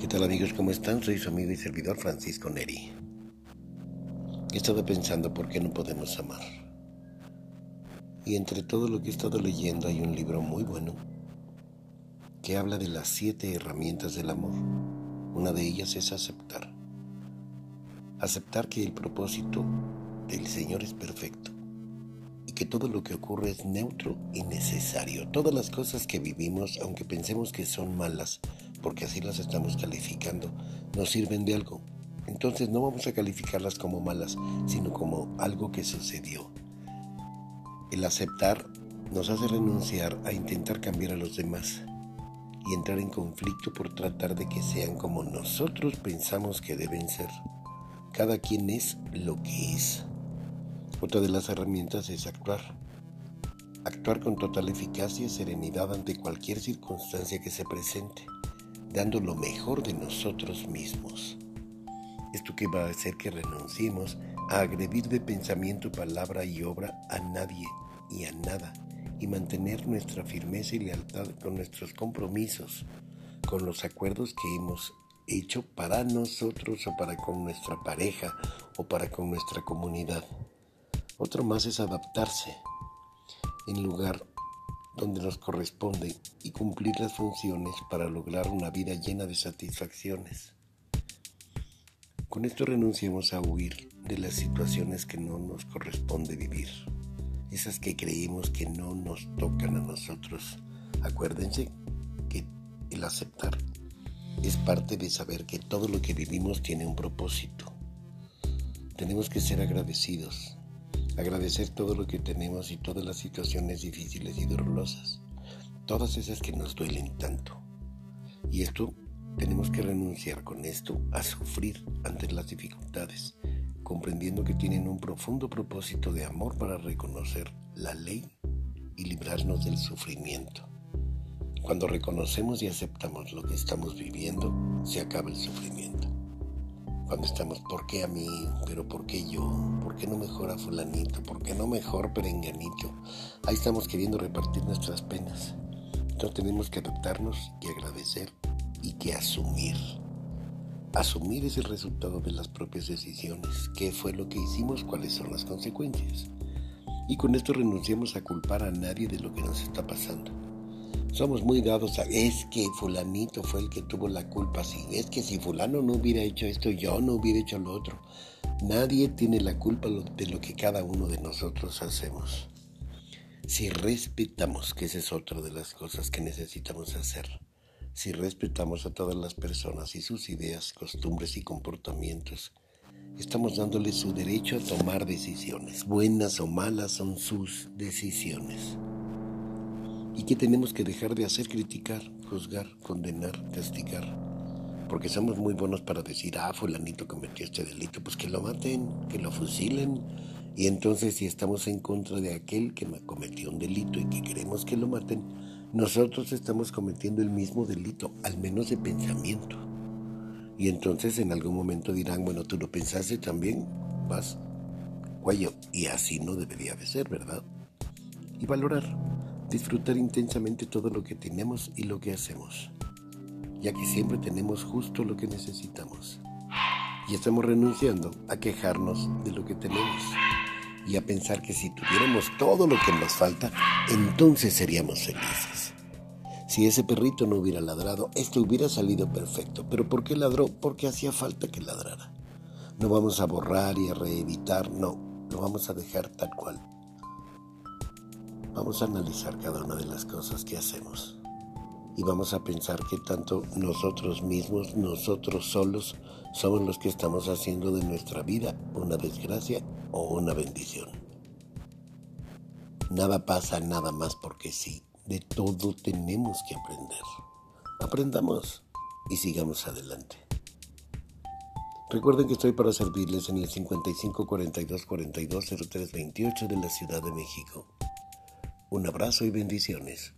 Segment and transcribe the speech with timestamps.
[0.00, 0.52] ¿Qué tal amigos?
[0.52, 1.02] ¿Cómo están?
[1.02, 2.92] Soy su amigo y servidor Francisco Neri.
[4.52, 6.40] He estado pensando por qué no podemos amar.
[8.24, 10.94] Y entre todo lo que he estado leyendo hay un libro muy bueno
[12.42, 14.52] que habla de las siete herramientas del amor.
[15.34, 16.72] Una de ellas es aceptar.
[18.20, 19.64] Aceptar que el propósito
[20.28, 21.59] del Señor es perfecto
[22.60, 25.26] que todo lo que ocurre es neutro y necesario.
[25.28, 28.38] Todas las cosas que vivimos, aunque pensemos que son malas,
[28.82, 30.50] porque así las estamos calificando,
[30.94, 31.80] nos sirven de algo.
[32.26, 36.50] Entonces no vamos a calificarlas como malas, sino como algo que sucedió.
[37.92, 38.66] El aceptar
[39.10, 41.80] nos hace renunciar a intentar cambiar a los demás
[42.68, 47.30] y entrar en conflicto por tratar de que sean como nosotros pensamos que deben ser.
[48.12, 50.04] Cada quien es lo que es.
[51.00, 52.60] Otra de las herramientas es actuar.
[53.84, 58.26] Actuar con total eficacia y serenidad ante cualquier circunstancia que se presente
[58.92, 61.36] dando lo mejor de nosotros mismos.
[62.34, 67.18] Esto que va a hacer que renunciemos a agredir de pensamiento, palabra y obra a
[67.18, 67.66] nadie
[68.10, 68.72] y a nada
[69.20, 72.86] y mantener nuestra firmeza y lealtad con nuestros compromisos,
[73.48, 74.92] con los acuerdos que hemos
[75.26, 78.34] hecho para nosotros o para con nuestra pareja
[78.76, 80.24] o para con nuestra comunidad.
[81.22, 82.56] Otro más es adaptarse
[83.66, 84.24] en lugar
[84.96, 90.54] donde nos corresponde y cumplir las funciones para lograr una vida llena de satisfacciones.
[92.30, 96.70] Con esto renunciamos a huir de las situaciones que no nos corresponde vivir,
[97.50, 100.56] esas que creemos que no nos tocan a nosotros.
[101.02, 101.70] Acuérdense
[102.30, 102.46] que
[102.88, 103.58] el aceptar
[104.42, 107.74] es parte de saber que todo lo que vivimos tiene un propósito.
[108.96, 110.56] Tenemos que ser agradecidos
[111.20, 115.20] agradecer todo lo que tenemos y todas las situaciones difíciles y dolorosas,
[115.86, 117.60] todas esas que nos duelen tanto.
[118.50, 118.94] Y esto
[119.36, 123.36] tenemos que renunciar con esto a sufrir ante las dificultades,
[123.82, 128.26] comprendiendo que tienen un profundo propósito de amor para reconocer la ley
[128.96, 130.68] y librarnos del sufrimiento.
[131.62, 136.19] Cuando reconocemos y aceptamos lo que estamos viviendo, se acaba el sufrimiento.
[137.10, 138.28] Cuando estamos, ¿por qué a mí?
[138.66, 139.42] ¿Pero por qué yo?
[139.82, 141.20] ¿Por qué no mejor a fulanito?
[141.24, 142.94] ¿Por qué no mejor perenganito?
[143.48, 145.56] Ahí estamos queriendo repartir nuestras penas.
[145.92, 148.32] Entonces tenemos que adaptarnos y agradecer
[148.80, 149.74] y que asumir.
[150.94, 153.68] Asumir es el resultado de las propias decisiones.
[153.76, 154.84] ¿Qué fue lo que hicimos?
[154.84, 156.30] ¿Cuáles son las consecuencias?
[157.08, 160.30] Y con esto renunciamos a culpar a nadie de lo que nos está pasando.
[161.12, 165.06] Somos muy dados a, es que fulanito fue el que tuvo la culpa, sí, es
[165.06, 168.00] que si fulano no hubiera hecho esto, yo no hubiera hecho lo otro.
[168.62, 172.48] Nadie tiene la culpa de lo que cada uno de nosotros hacemos.
[173.46, 177.40] Si respetamos, que esa es otra de las cosas que necesitamos hacer,
[177.92, 182.52] si respetamos a todas las personas y sus ideas, costumbres y comportamientos,
[183.18, 185.84] estamos dándole su derecho a tomar decisiones.
[185.84, 188.78] Buenas o malas son sus decisiones
[190.16, 194.04] y que tenemos que dejar de hacer criticar, juzgar, condenar, castigar.
[194.88, 198.88] Porque somos muy buenos para decir, ah, fulanito cometió este delito, pues que lo maten,
[199.08, 200.00] que lo fusilen.
[200.56, 204.64] Y entonces si estamos en contra de aquel que cometió un delito y que queremos
[204.64, 205.22] que lo maten,
[205.72, 209.56] nosotros estamos cometiendo el mismo delito, al menos de pensamiento.
[210.58, 213.66] Y entonces en algún momento dirán, bueno, tú lo pensaste también,
[214.08, 214.38] vas,
[215.22, 215.52] cuello.
[215.72, 217.42] Y así no debería de ser, ¿verdad?
[218.40, 218.84] Y valorar
[219.50, 222.70] disfrutar intensamente todo lo que tenemos y lo que hacemos,
[223.60, 226.20] ya que siempre tenemos justo lo que necesitamos.
[227.08, 230.02] Y estamos renunciando a quejarnos de lo que tenemos
[230.86, 233.50] y a pensar que si tuviéramos todo lo que nos falta,
[233.90, 235.74] entonces seríamos felices.
[236.48, 239.66] Si ese perrito no hubiera ladrado, esto hubiera salido perfecto.
[239.68, 240.46] ¿Pero por qué ladró?
[240.46, 242.12] Porque hacía falta que ladrara.
[242.78, 246.60] No vamos a borrar y a reeditar, no, lo vamos a dejar tal cual.
[248.54, 251.16] Vamos a analizar cada una de las cosas que hacemos
[251.96, 255.96] y vamos a pensar que tanto nosotros mismos, nosotros solos,
[256.32, 260.88] somos los que estamos haciendo de nuestra vida una desgracia o una bendición.
[262.90, 267.02] Nada pasa nada más porque sí, de todo tenemos que aprender.
[267.80, 268.62] Aprendamos
[269.08, 270.16] y sigamos adelante.
[271.88, 277.02] Recuerden que estoy para servirles en el 55 42 42 03 28 de la Ciudad
[277.02, 277.66] de México.
[278.70, 280.14] Un abrazo y bendiciones.